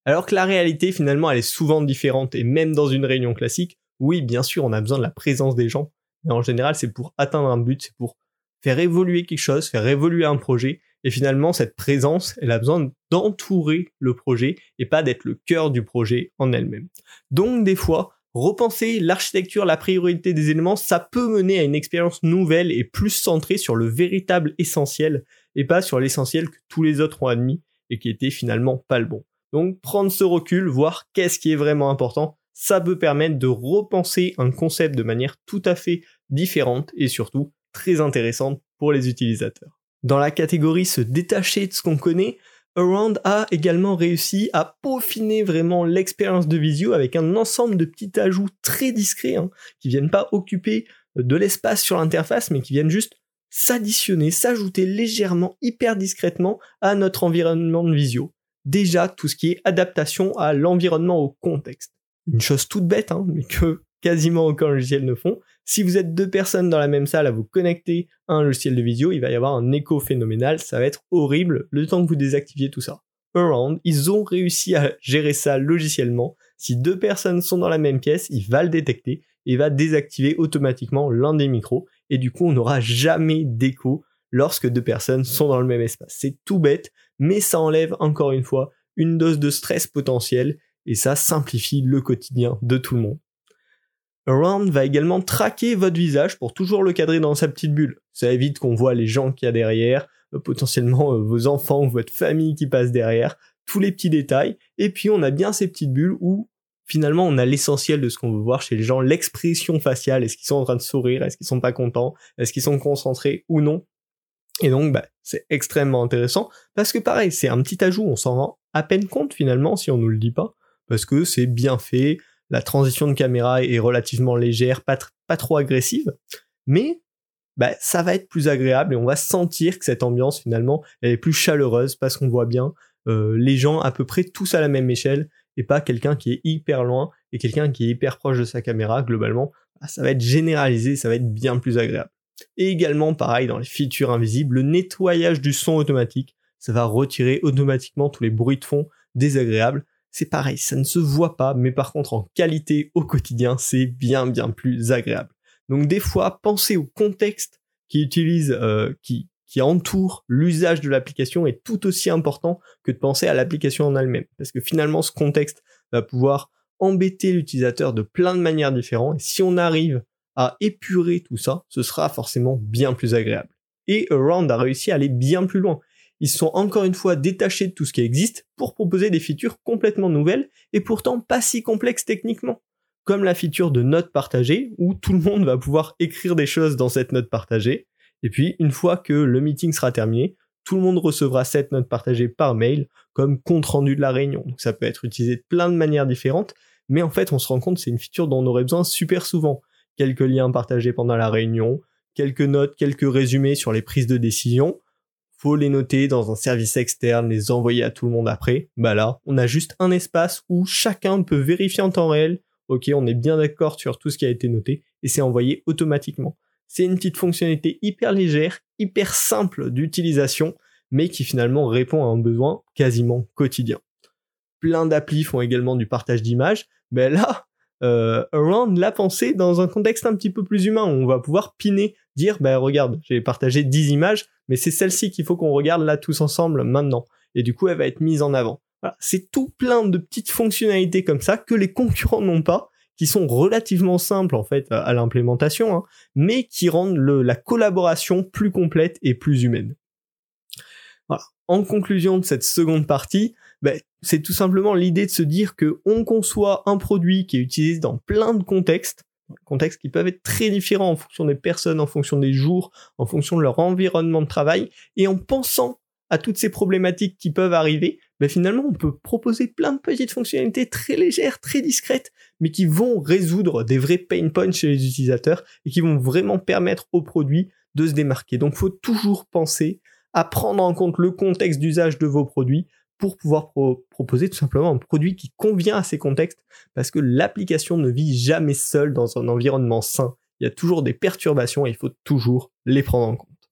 Alors 0.06 0.26
que 0.26 0.36
la 0.36 0.46
réalité, 0.46 0.92
finalement, 0.92 1.32
elle 1.32 1.38
est 1.38 1.42
souvent 1.42 1.82
différente, 1.82 2.36
et 2.36 2.44
même 2.44 2.76
dans 2.76 2.88
une 2.88 3.06
réunion 3.06 3.34
classique, 3.34 3.78
oui, 4.00 4.22
bien 4.22 4.44
sûr, 4.44 4.66
on 4.66 4.74
a 4.74 4.82
besoin 4.82 4.98
de 4.98 5.04
la 5.04 5.12
présence 5.12 5.56
des 5.56 5.70
gens, 5.70 5.94
mais 6.24 6.34
en 6.34 6.42
général, 6.42 6.76
c'est 6.76 6.92
pour 6.92 7.14
atteindre 7.18 7.48
un 7.48 7.58
but, 7.58 7.82
c'est 7.84 7.96
pour 7.96 8.18
faire 8.62 8.80
évoluer 8.80 9.26
quelque 9.26 9.40
chose, 9.40 9.70
faire 9.70 9.88
évoluer 9.88 10.26
un 10.26 10.38
projet, 10.38 10.82
et 11.04 11.12
finalement, 11.12 11.54
cette 11.54 11.76
présence, 11.76 12.36
elle 12.42 12.52
a 12.52 12.60
besoin 12.60 12.92
d'entourer 13.12 13.90
le 14.00 14.16
projet, 14.16 14.56
et 14.80 14.86
pas 14.86 15.04
d'être 15.04 15.26
le 15.26 15.40
cœur 15.46 15.72
du 15.72 15.84
projet 15.84 16.32
en 16.38 16.54
elle-même. 16.54 16.88
Donc, 17.32 17.64
des 17.64 17.76
fois, 17.76 18.16
repenser 18.34 19.00
l'architecture, 19.00 19.66
la 19.66 19.78
priorité 19.78 20.34
des 20.34 20.50
éléments, 20.50 20.76
ça 20.76 21.00
peut 21.00 21.28
mener 21.28 21.60
à 21.60 21.64
une 21.64 21.76
expérience 21.76 22.24
nouvelle 22.24 22.72
et 22.72 22.84
plus 22.84 23.12
centrée 23.12 23.58
sur 23.58 23.76
le 23.76 23.88
véritable 23.88 24.56
essentiel 24.58 25.24
et 25.56 25.66
pas 25.66 25.82
sur 25.82 26.00
l'essentiel 26.00 26.50
que 26.50 26.58
tous 26.68 26.84
les 26.84 27.00
autres 27.00 27.22
ont 27.22 27.28
admis 27.28 27.62
et 27.90 28.00
qui 28.00 28.10
était 28.10 28.32
finalement 28.32 28.84
pas 28.88 29.00
le 29.00 29.06
bon. 29.06 29.24
Donc 29.52 29.80
prendre 29.82 30.12
ce 30.12 30.24
recul, 30.24 30.68
voir 30.68 31.06
qu'est-ce 31.14 31.38
qui 31.38 31.52
est 31.52 31.56
vraiment 31.56 31.92
important, 31.92 32.40
ça 32.54 32.82
peut 32.82 32.98
permettre 32.98 33.38
de 33.38 33.48
repenser 33.48 34.34
un 34.38 34.50
concept 34.52 34.96
de 34.96 35.04
manière 35.04 35.36
tout 35.46 35.62
à 35.66 35.76
fait 35.76 36.02
différente 36.30 36.92
et 36.96 37.08
surtout 37.08 37.54
très 37.72 38.02
intéressante 38.02 38.62
pour 38.78 38.92
les 38.92 39.10
utilisateurs. 39.10 39.83
Dans 40.04 40.18
la 40.18 40.32
catégorie 40.32 40.86
se 40.86 41.02
détacher 41.02 41.68
de 41.68 41.74
ce 41.74 41.82
qu'on 41.82 41.98
connaît, 41.98 42.38
Around 42.76 43.22
a 43.24 43.46
également 43.52 43.96
réussi 43.96 44.50
à 44.54 44.78
peaufiner 44.82 45.44
vraiment 45.44 45.86
l'expérience 45.86 46.48
de 46.48 46.58
visio 46.58 46.94
avec 46.94 47.16
un 47.16 47.36
ensemble 47.36 47.78
de 47.78 47.86
petits 47.86 48.12
ajouts 48.20 48.50
très 48.62 48.92
discrets 48.92 49.36
hein, 49.36 49.50
qui 49.80 49.90
viennent 49.90 50.10
pas 50.10 50.28
occuper 50.32 50.88
de 51.16 51.36
l'espace 51.36 51.82
sur 51.82 51.98
l'interface 51.98 52.50
mais 52.50 52.62
qui 52.62 52.74
viennent 52.74 52.90
juste 52.90 53.14
s'additionner, 53.50 54.32
s'ajouter 54.32 54.88
légèrement, 54.88 55.58
hyper 55.62 55.96
discrètement 55.96 56.60
à 56.82 56.96
notre 56.96 57.24
environnement 57.24 57.84
de 57.84 57.94
visio. 57.94 58.34
Déjà 58.66 59.08
tout 59.08 59.28
ce 59.28 59.36
qui 59.36 59.52
est 59.52 59.62
adaptation 59.64 60.34
à 60.34 60.54
l'environnement 60.54 61.20
au 61.20 61.38
contexte. 61.40 61.94
Une 62.32 62.42
chose 62.42 62.68
toute 62.68 62.88
bête 62.88 63.12
hein, 63.12 63.24
mais 63.28 63.44
que 63.44 63.84
quasiment 64.02 64.48
aucun 64.48 64.70
logiciel 64.70 65.06
ne 65.06 65.14
font, 65.14 65.40
si 65.66 65.84
vous 65.84 65.98
êtes 65.98 66.14
deux 66.14 66.30
personnes 66.30 66.70
dans 66.70 66.80
la 66.80 66.88
même 66.88 67.08
salle 67.08 67.28
à 67.28 67.32
vous 67.32 67.44
connecter 67.44 68.08
à 68.28 68.34
un 68.34 68.44
logiciel 68.44 68.76
de 68.76 68.82
visio, 68.82 69.12
il 69.12 69.20
va 69.20 69.32
y 69.32 69.36
avoir 69.36 69.54
un 69.54 69.72
écho 69.72 70.00
phénoménal, 70.00 70.60
ça 70.60 70.80
va 70.80 70.86
être 70.86 71.04
horrible 71.12 71.68
le 71.72 71.88
temps 71.88 72.04
que 72.04 72.10
vous 72.10 72.16
désactiviez 72.16 72.70
tout 72.70 72.82
ça. 72.82 73.02
Around, 73.36 73.80
ils 73.84 74.12
ont 74.12 74.24
réussi 74.24 74.76
à 74.76 74.94
gérer 75.02 75.34
ça 75.34 75.58
logiciellement. 75.58 76.36
Si 76.58 76.78
deux 76.78 77.00
personnes 77.00 77.42
sont 77.42 77.58
dans 77.58 77.70
la 77.70 77.78
même 77.78 78.00
pièce, 78.00 78.28
il 78.30 78.48
va 78.50 78.64
le 78.64 78.70
détecter 78.70 79.24
et 79.46 79.58
va 79.58 79.70
désactiver 79.70 80.36
automatiquement 80.38 81.10
l'un 81.10 81.34
des 81.34 81.48
micros 81.48 81.88
et 82.10 82.18
du 82.18 82.32
coup 82.32 82.48
on 82.48 82.54
n'aura 82.54 82.80
jamais 82.80 83.44
d'écho 83.44 84.04
lorsque 84.32 84.68
deux 84.68 84.84
personnes 84.84 85.24
sont 85.24 85.48
dans 85.48 85.60
le 85.60 85.68
même 85.68 85.82
espace. 85.82 86.16
C'est 86.18 86.38
tout 86.46 86.60
bête, 86.60 86.92
mais 87.20 87.40
ça 87.40 87.60
enlève 87.60 87.96
encore 88.00 88.32
une 88.32 88.44
fois 88.44 88.72
une 88.96 89.18
dose 89.18 89.40
de 89.40 89.50
stress 89.50 89.88
potentiel 89.88 90.58
et 90.86 90.96
ça 90.96 91.16
simplifie 91.16 91.82
le 91.82 92.02
quotidien 92.02 92.58
de 92.62 92.78
tout 92.78 92.96
le 92.96 93.02
monde. 93.02 93.20
Around 94.28 94.70
va 94.70 94.86
également 94.86 95.22
traquer 95.22 95.76
votre 95.76 95.98
visage 95.98 96.38
pour 96.38 96.54
toujours 96.54 96.84
le 96.84 96.94
cadrer 96.94 97.20
dans 97.20 97.36
sa 97.36 97.48
petite 97.48 97.74
bulle. 97.74 98.00
Ça 98.14 98.32
évite 98.32 98.60
qu'on 98.60 98.76
voit 98.76 98.94
les 98.94 99.08
gens 99.08 99.32
qu'il 99.32 99.48
y 99.48 99.50
a 99.50 99.52
derrière, 99.52 100.08
euh, 100.34 100.40
potentiellement 100.40 101.14
euh, 101.14 101.18
vos 101.18 101.48
enfants 101.48 101.86
ou 101.86 101.90
votre 101.90 102.14
famille 102.14 102.56
qui 102.56 102.68
passe 102.68 102.92
derrière, 102.92 103.36
tous 103.66 103.80
les 103.80 103.92
petits 103.92 104.10
détails. 104.10 104.58
Et 104.78 104.90
puis 104.90 105.10
on 105.10 105.24
a 105.24 105.32
bien 105.32 105.52
ces 105.52 105.68
petites 105.68 105.92
bulles 105.92 106.16
où 106.20 106.50
finalement 106.86 107.28
on 107.28 107.38
a 107.38 107.46
l'essentiel 107.46 108.02
de 108.02 108.10
ce 108.10 108.18
qu'on 108.18 108.32
veut 108.32 108.42
voir 108.42 108.62
chez 108.62 108.76
les 108.76 108.84
gens, 108.84 109.02
l'expression 109.02 109.80
faciale, 109.80 110.24
est-ce 110.24 110.38
qu'ils 110.38 110.48
sont 110.48 110.56
en 110.56 110.66
train 110.66 110.76
de 110.76 110.82
sourire, 110.82 111.24
est-ce 111.24 111.38
qu'ils 111.38 111.48
sont 111.48 111.62
pas 111.62 111.72
contents, 111.72 112.14
est-ce 112.38 112.54
qu'ils 112.54 112.62
sont 112.62 112.80
concentrés 112.80 113.46
ou 113.48 113.62
non. 113.62 113.86
Et 114.62 114.70
donc 114.70 114.94
bah, 114.94 115.06
c'est 115.22 115.46
extrêmement 115.50 116.04
intéressant 116.04 116.50
parce 116.76 116.92
que 116.92 117.00
pareil, 117.00 117.32
c'est 117.32 117.48
un 117.48 117.62
petit 117.62 117.84
ajout, 117.84 118.04
on 118.04 118.16
s'en 118.16 118.36
rend 118.36 118.60
à 118.74 118.84
peine 118.84 119.08
compte 119.08 119.34
finalement 119.34 119.76
si 119.76 119.92
on 119.92 119.98
nous 119.98 120.10
le 120.10 120.18
dit 120.18 120.32
pas, 120.32 120.56
parce 120.88 121.06
que 121.06 121.24
c'est 121.24 121.48
bien 121.48 121.78
fait, 121.78 122.18
la 122.50 122.62
transition 122.62 123.08
de 123.08 123.14
caméra 123.14 123.64
est 123.64 123.80
relativement 123.80 124.36
légère, 124.36 124.82
pas, 124.82 124.98
trop 125.38 125.58
agressive, 125.58 126.14
mais 126.68 127.02
bah, 127.58 127.72
ça 127.80 128.04
va 128.04 128.16
être 128.16 128.28
plus 128.30 128.48
agréable 128.48 128.94
et 128.94 128.98
on 128.98 129.06
va 129.06 129.16
sentir 129.16 129.80
que 129.80 129.86
cette 129.86 130.04
ambiance 130.04 130.42
finalement 130.42 130.84
est 131.02 131.18
plus 131.18 131.34
chaleureuse 131.34 131.96
parce 131.96 132.18
qu'on 132.18 132.28
voit 132.28 132.46
bien 132.46 132.74
euh, 133.08 133.36
les 133.38 133.58
gens 133.58 133.80
à 133.80 133.92
peu 133.92 134.06
près 134.06 134.24
tous 134.24 134.56
à 134.56 134.62
la 134.62 134.68
même 134.68 134.90
échelle 134.90 135.30
et 135.58 135.64
pas 135.64 135.82
quelqu'un 135.82 136.16
qui 136.16 136.34
est 136.34 136.42
hyper 136.44 136.84
loin 136.84 137.12
et 137.32 137.38
quelqu'un 137.38 137.70
qui 137.70 137.86
est 137.86 137.90
hyper 137.90 138.18
proche 138.18 138.40
de 138.40 138.44
sa 138.44 138.62
caméra 138.62 139.04
globalement 139.04 139.52
bah, 139.80 139.88
ça 139.88 140.02
va 140.02 140.12
être 140.12 140.22
généralisé 140.22 140.96
ça 140.96 141.10
va 141.10 141.16
être 141.16 141.32
bien 141.32 141.58
plus 141.60 141.78
agréable. 141.78 142.10
Et 142.58 142.70
également 142.70 143.14
pareil 143.14 143.46
dans 143.46 143.60
les 143.60 143.66
features 143.66 144.12
invisibles 144.12 144.56
le 144.56 144.62
nettoyage 144.64 145.40
du 145.40 145.54
son 145.54 145.76
automatique 145.76 146.36
ça 146.58 146.74
va 146.74 146.86
retirer 146.86 147.40
automatiquement 147.44 148.10
tous 148.10 148.24
les 148.24 148.32
bruits 148.32 148.58
de 148.58 148.66
fond 148.66 148.88
désagréables 149.14 149.86
c'est 150.14 150.30
pareil, 150.30 150.60
ça 150.60 150.76
ne 150.76 150.84
se 150.84 151.00
voit 151.00 151.36
pas, 151.36 151.56
mais 151.56 151.72
par 151.72 151.92
contre 151.92 152.14
en 152.14 152.30
qualité 152.36 152.92
au 152.94 153.04
quotidien, 153.04 153.58
c'est 153.58 153.88
bien 153.88 154.28
bien 154.28 154.52
plus 154.52 154.92
agréable. 154.92 155.32
Donc 155.70 155.88
des 155.88 156.00
fois, 156.00 156.40
pensez 156.42 156.78
au 156.78 156.86
contexte 156.86 157.62
qui 157.90 158.02
utilise, 158.02 158.52
euh, 158.52 158.94
qui, 159.02 159.28
qui 159.48 159.60
entoure 159.60 160.24
l'usage 160.28 160.82
de 160.82 160.90
l'application 160.90 161.48
est 161.48 161.64
tout 161.64 161.88
aussi 161.88 162.12
important 162.12 162.60
que 162.84 162.92
de 162.92 162.98
penser 162.98 163.28
à 163.28 163.34
l'application 163.34 163.88
en 163.88 163.96
elle-même. 163.96 164.26
Parce 164.38 164.52
que 164.52 164.62
finalement, 164.62 165.02
ce 165.02 165.12
contexte 165.12 165.64
va 165.92 166.04
pouvoir 166.04 166.52
embêter 166.78 167.32
l'utilisateur 167.34 167.94
de 167.94 168.04
plein 168.04 168.36
de 168.36 168.42
manières 168.42 168.72
différentes. 168.72 169.20
Et 169.20 169.24
si 169.24 169.42
on 169.42 169.58
arrive 169.58 170.04
à 170.36 170.58
épurer 170.60 171.22
tout 171.22 171.38
ça, 171.38 171.64
ce 171.70 171.82
sera 171.82 172.10
forcément 172.10 172.60
bien 172.62 172.94
plus 172.94 173.16
agréable. 173.16 173.50
Et 173.88 174.08
Around 174.12 174.50
a 174.52 174.58
réussi 174.58 174.92
à 174.92 174.96
aller 174.96 175.10
bien 175.10 175.46
plus 175.46 175.60
loin 175.60 175.80
ils 176.20 176.30
sont 176.30 176.52
encore 176.54 176.84
une 176.84 176.94
fois 176.94 177.16
détachés 177.16 177.68
de 177.68 177.74
tout 177.74 177.86
ce 177.86 177.94
qui 177.94 178.02
existe 178.02 178.48
pour 178.56 178.74
proposer 178.74 179.10
des 179.10 179.20
features 179.20 179.62
complètement 179.64 180.10
nouvelles 180.10 180.50
et 180.72 180.82
pourtant 180.82 181.20
pas 181.20 181.42
si 181.42 181.64
complexes 181.64 182.06
techniquement. 182.06 182.62
Comme 183.04 183.24
la 183.24 183.36
feature 183.36 183.72
de 183.72 183.84
note 183.84 184.12
partagée 184.14 184.72
où 184.78 184.94
tout 184.94 185.14
le 185.14 185.20
monde 185.20 185.46
va 185.46 185.58
pouvoir 185.58 185.96
écrire 186.00 186.36
des 186.36 186.46
choses 186.46 186.78
dans 186.78 186.90
cette 186.90 187.12
note 187.12 187.30
partagée. 187.30 187.88
Et 188.22 188.30
puis, 188.30 188.56
une 188.60 188.72
fois 188.72 188.96
que 188.96 189.14
le 189.14 189.42
meeting 189.42 189.74
sera 189.74 189.92
terminé, 189.92 190.38
tout 190.64 190.76
le 190.76 190.82
monde 190.82 190.98
recevra 190.98 191.44
cette 191.44 191.72
note 191.72 191.90
partagée 191.90 192.30
par 192.30 192.56
mail 192.56 192.88
comme 193.14 193.42
compte 193.42 193.66
rendu 193.66 193.96
de 193.96 194.02
la 194.02 194.12
réunion. 194.12 194.44
Donc 194.46 194.62
ça 194.62 194.74
peut 194.74 194.86
être 194.86 195.06
utilisé 195.06 195.38
de 195.38 195.44
plein 195.48 195.70
de 195.70 195.76
manières 195.76 196.08
différentes, 196.08 196.54
mais 196.90 197.02
en 197.02 197.10
fait 197.10 197.32
on 197.32 197.40
se 197.40 197.48
rend 197.48 197.60
compte 197.60 197.76
que 197.76 197.82
c'est 197.82 197.90
une 197.90 198.00
feature 198.00 198.28
dont 198.28 198.44
on 198.44 198.48
aurait 198.48 198.64
besoin 198.64 198.84
super 198.84 199.26
souvent. 199.26 199.62
Quelques 199.98 200.22
liens 200.22 200.50
partagés 200.52 200.94
pendant 200.94 201.16
la 201.16 201.30
réunion, 201.30 201.82
quelques 202.16 202.42
notes, 202.42 202.76
quelques 202.76 203.12
résumés 203.12 203.56
sur 203.56 203.72
les 203.72 203.82
prises 203.82 204.08
de 204.08 204.18
décision. 204.18 204.80
Faut 205.44 205.58
les 205.58 205.68
noter 205.68 206.08
dans 206.08 206.32
un 206.32 206.36
service 206.36 206.78
externe, 206.78 207.28
les 207.28 207.52
envoyer 207.52 207.84
à 207.84 207.92
tout 207.92 208.06
le 208.06 208.14
monde 208.14 208.30
après. 208.30 208.70
Bah 208.78 208.94
là, 208.94 209.20
on 209.26 209.38
a 209.38 209.46
juste 209.46 209.76
un 209.78 209.92
espace 209.92 210.42
où 210.48 210.66
chacun 210.66 211.22
peut 211.22 211.36
vérifier 211.36 211.84
en 211.84 211.90
temps 211.90 212.08
réel. 212.08 212.40
Ok, 212.70 212.90
on 212.96 213.06
est 213.08 213.14
bien 213.14 213.36
d'accord 213.36 213.78
sur 213.78 214.00
tout 214.00 214.10
ce 214.10 214.18
qui 214.18 214.26
a 214.26 214.30
été 214.30 214.48
noté 214.48 214.86
et 215.02 215.10
c'est 215.10 215.20
envoyé 215.20 215.62
automatiquement. 215.66 216.38
C'est 216.70 216.86
une 216.86 216.96
petite 216.96 217.18
fonctionnalité 217.18 217.78
hyper 217.82 218.14
légère, 218.14 218.60
hyper 218.80 219.14
simple 219.14 219.70
d'utilisation, 219.70 220.56
mais 220.92 221.10
qui 221.10 221.26
finalement 221.26 221.68
répond 221.68 222.06
à 222.06 222.08
un 222.08 222.18
besoin 222.18 222.62
quasiment 222.74 223.28
quotidien. 223.34 223.80
Plein 224.62 224.86
d'applis 224.86 225.26
font 225.26 225.42
également 225.42 225.76
du 225.76 225.88
partage 225.88 226.22
d'images, 226.22 226.68
mais 226.90 227.10
là, 227.10 227.48
euh, 227.84 228.24
Around 228.32 228.78
l'a 228.78 228.94
pensé 228.94 229.34
dans 229.34 229.60
un 229.60 229.68
contexte 229.68 230.06
un 230.06 230.16
petit 230.16 230.30
peu 230.30 230.46
plus 230.46 230.64
humain. 230.68 230.86
On 230.86 231.06
va 231.06 231.20
pouvoir 231.20 231.56
piner, 231.58 231.96
dire, 232.16 232.38
bah 232.40 232.58
regarde, 232.58 233.00
j'ai 233.04 233.22
partagé 233.22 233.64
10 233.64 233.92
images, 233.92 234.26
mais 234.48 234.56
c'est 234.56 234.72
celle-ci 234.72 235.12
qu'il 235.12 235.26
faut 235.26 235.36
qu'on 235.36 235.52
regarde 235.52 235.84
là 235.84 235.98
tous 235.98 236.22
ensemble 236.22 236.64
maintenant. 236.64 237.06
Et 237.36 237.44
du 237.44 237.54
coup, 237.54 237.68
elle 237.68 237.78
va 237.78 237.88
être 237.88 238.02
mise 238.02 238.22
en 238.22 238.34
avant. 238.34 238.62
C'est 239.00 239.32
tout 239.32 239.54
plein 239.58 239.86
de 239.86 239.98
petites 239.98 240.32
fonctionnalités 240.32 241.04
comme 241.04 241.22
ça 241.22 241.38
que 241.38 241.56
les 241.56 241.72
concurrents 241.72 242.22
n'ont 242.22 242.42
pas, 242.42 242.70
qui 242.98 243.08
sont 243.08 243.28
relativement 243.28 243.98
simples 243.98 244.36
en 244.36 244.44
fait 244.44 244.68
à, 244.72 244.94
l'implémentation, 244.94 245.76
hein, 245.76 245.84
mais 246.16 246.44
qui 246.44 246.70
rendent 246.70 246.98
la 246.98 247.36
collaboration 247.36 248.24
plus 248.24 248.52
complète 248.52 248.98
et 249.02 249.14
plus 249.16 249.44
humaine. 249.44 249.76
Voilà. 251.08 251.24
En 251.48 251.64
conclusion 251.64 252.18
de 252.18 252.26
cette 252.26 252.44
seconde 252.44 252.88
partie, 252.88 253.36
ben, 253.62 253.80
c'est 254.02 254.22
tout 254.22 254.34
simplement 254.34 254.74
l'idée 254.74 255.06
de 255.06 255.12
se 255.12 255.24
dire 255.24 255.56
que 255.56 255.82
on 255.86 256.04
conçoit 256.04 256.64
un 256.66 256.78
produit 256.78 257.26
qui 257.26 257.38
est 257.38 257.42
utilisé 257.42 257.80
dans 257.80 257.98
plein 257.98 258.34
de 258.34 258.44
contextes, 258.44 259.04
contextes 259.46 259.80
qui 259.80 259.90
peuvent 259.90 260.08
être 260.08 260.24
très 260.24 260.50
différents 260.50 260.92
en 260.92 260.96
fonction 260.96 261.26
des 261.26 261.36
personnes, 261.36 261.80
en 261.80 261.88
fonction 261.88 262.18
des 262.18 262.34
jours, 262.34 262.72
en 262.98 263.06
fonction 263.06 263.38
de 263.38 263.42
leur 263.42 263.60
environnement 263.60 264.22
de 264.22 264.28
travail, 264.28 264.70
et 264.96 265.08
en 265.08 265.18
pensant 265.18 265.80
à 266.10 266.18
toutes 266.18 266.38
ces 266.38 266.50
problématiques 266.50 267.18
qui 267.18 267.32
peuvent 267.32 267.54
arriver, 267.54 268.00
ben 268.20 268.30
finalement 268.30 268.66
on 268.68 268.74
peut 268.74 268.98
proposer 268.98 269.48
plein 269.48 269.74
de 269.74 269.80
petites 269.80 270.12
fonctionnalités 270.12 270.70
très 270.70 270.96
légères, 270.96 271.40
très 271.40 271.62
discrètes, 271.62 272.12
mais 272.40 272.52
qui 272.52 272.66
vont 272.66 273.00
résoudre 273.00 273.64
des 273.64 273.80
vrais 273.80 273.98
pain 273.98 274.30
points 274.30 274.52
chez 274.52 274.68
les 274.68 274.88
utilisateurs 274.88 275.44
et 275.66 275.72
qui 275.72 275.82
vont 275.82 275.98
vraiment 275.98 276.38
permettre 276.38 276.88
au 276.92 277.02
produit 277.02 277.50
de 277.74 277.88
se 277.88 277.94
démarquer. 277.94 278.38
Donc 278.38 278.56
faut 278.56 278.70
toujours 278.70 279.26
penser 279.26 279.82
à 280.14 280.24
prendre 280.24 280.64
en 280.64 280.76
compte 280.76 281.00
le 281.00 281.12
contexte 281.12 281.60
d'usage 281.60 281.98
de 281.98 282.06
vos 282.06 282.26
produits 282.26 282.68
pour 283.04 283.18
pouvoir 283.18 283.52
proposer 283.90 284.30
tout 284.30 284.38
simplement 284.38 284.72
un 284.72 284.78
produit 284.78 285.18
qui 285.18 285.34
convient 285.36 285.76
à 285.76 285.84
ces 285.84 285.98
contextes, 285.98 286.40
parce 286.74 286.90
que 286.90 287.00
l'application 287.00 287.76
ne 287.76 287.90
vit 287.90 288.18
jamais 288.18 288.54
seule 288.54 288.94
dans 288.94 289.18
un 289.18 289.28
environnement 289.28 289.82
sain. 289.82 290.16
Il 290.40 290.46
y 290.46 290.48
a 290.48 290.52
toujours 290.52 290.84
des 290.84 290.94
perturbations 290.94 291.66
et 291.66 291.72
il 291.72 291.76
faut 291.76 291.92
toujours 292.06 292.54
les 292.66 292.82
prendre 292.82 293.12
en 293.12 293.18
compte. 293.18 293.52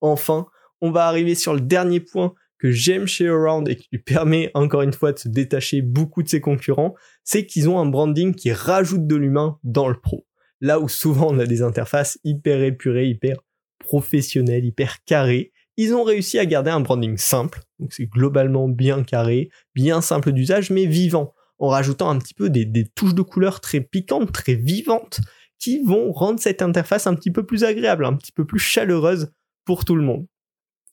Enfin, 0.00 0.46
on 0.80 0.92
va 0.92 1.08
arriver 1.08 1.34
sur 1.34 1.52
le 1.52 1.60
dernier 1.60 2.00
point 2.00 2.32
que 2.58 2.70
j'aime 2.70 3.06
chez 3.06 3.28
Around 3.28 3.68
et 3.68 3.76
qui 3.76 3.86
lui 3.92 3.98
permet 3.98 4.50
encore 4.54 4.80
une 4.80 4.94
fois 4.94 5.12
de 5.12 5.18
se 5.18 5.28
détacher 5.28 5.82
beaucoup 5.82 6.22
de 6.22 6.28
ses 6.30 6.40
concurrents, 6.40 6.94
c'est 7.22 7.44
qu'ils 7.44 7.68
ont 7.68 7.78
un 7.78 7.84
branding 7.84 8.34
qui 8.34 8.50
rajoute 8.50 9.06
de 9.06 9.16
l'humain 9.16 9.58
dans 9.62 9.88
le 9.88 10.00
pro. 10.00 10.26
Là 10.62 10.80
où 10.80 10.88
souvent 10.88 11.34
on 11.34 11.38
a 11.38 11.44
des 11.44 11.60
interfaces 11.60 12.18
hyper 12.24 12.62
épurées, 12.62 13.08
hyper 13.08 13.36
professionnelles, 13.78 14.64
hyper 14.64 15.04
carrées, 15.04 15.52
ils 15.76 15.94
ont 15.94 16.04
réussi 16.04 16.38
à 16.38 16.46
garder 16.46 16.70
un 16.70 16.80
branding 16.80 17.16
simple, 17.16 17.60
donc 17.78 17.92
c'est 17.92 18.06
globalement 18.06 18.68
bien 18.68 19.02
carré, 19.02 19.50
bien 19.74 20.00
simple 20.00 20.32
d'usage, 20.32 20.70
mais 20.70 20.86
vivant, 20.86 21.34
en 21.58 21.68
rajoutant 21.68 22.10
un 22.10 22.18
petit 22.18 22.34
peu 22.34 22.50
des, 22.50 22.88
touches 22.94 23.14
de 23.14 23.22
couleurs 23.22 23.60
très 23.60 23.80
piquantes, 23.80 24.32
très 24.32 24.54
vivantes, 24.54 25.20
qui 25.58 25.82
vont 25.82 26.12
rendre 26.12 26.38
cette 26.38 26.62
interface 26.62 27.06
un 27.06 27.14
petit 27.14 27.30
peu 27.30 27.44
plus 27.44 27.64
agréable, 27.64 28.04
un 28.04 28.14
petit 28.14 28.32
peu 28.32 28.44
plus 28.44 28.58
chaleureuse 28.58 29.32
pour 29.64 29.84
tout 29.84 29.96
le 29.96 30.02
monde. 30.02 30.26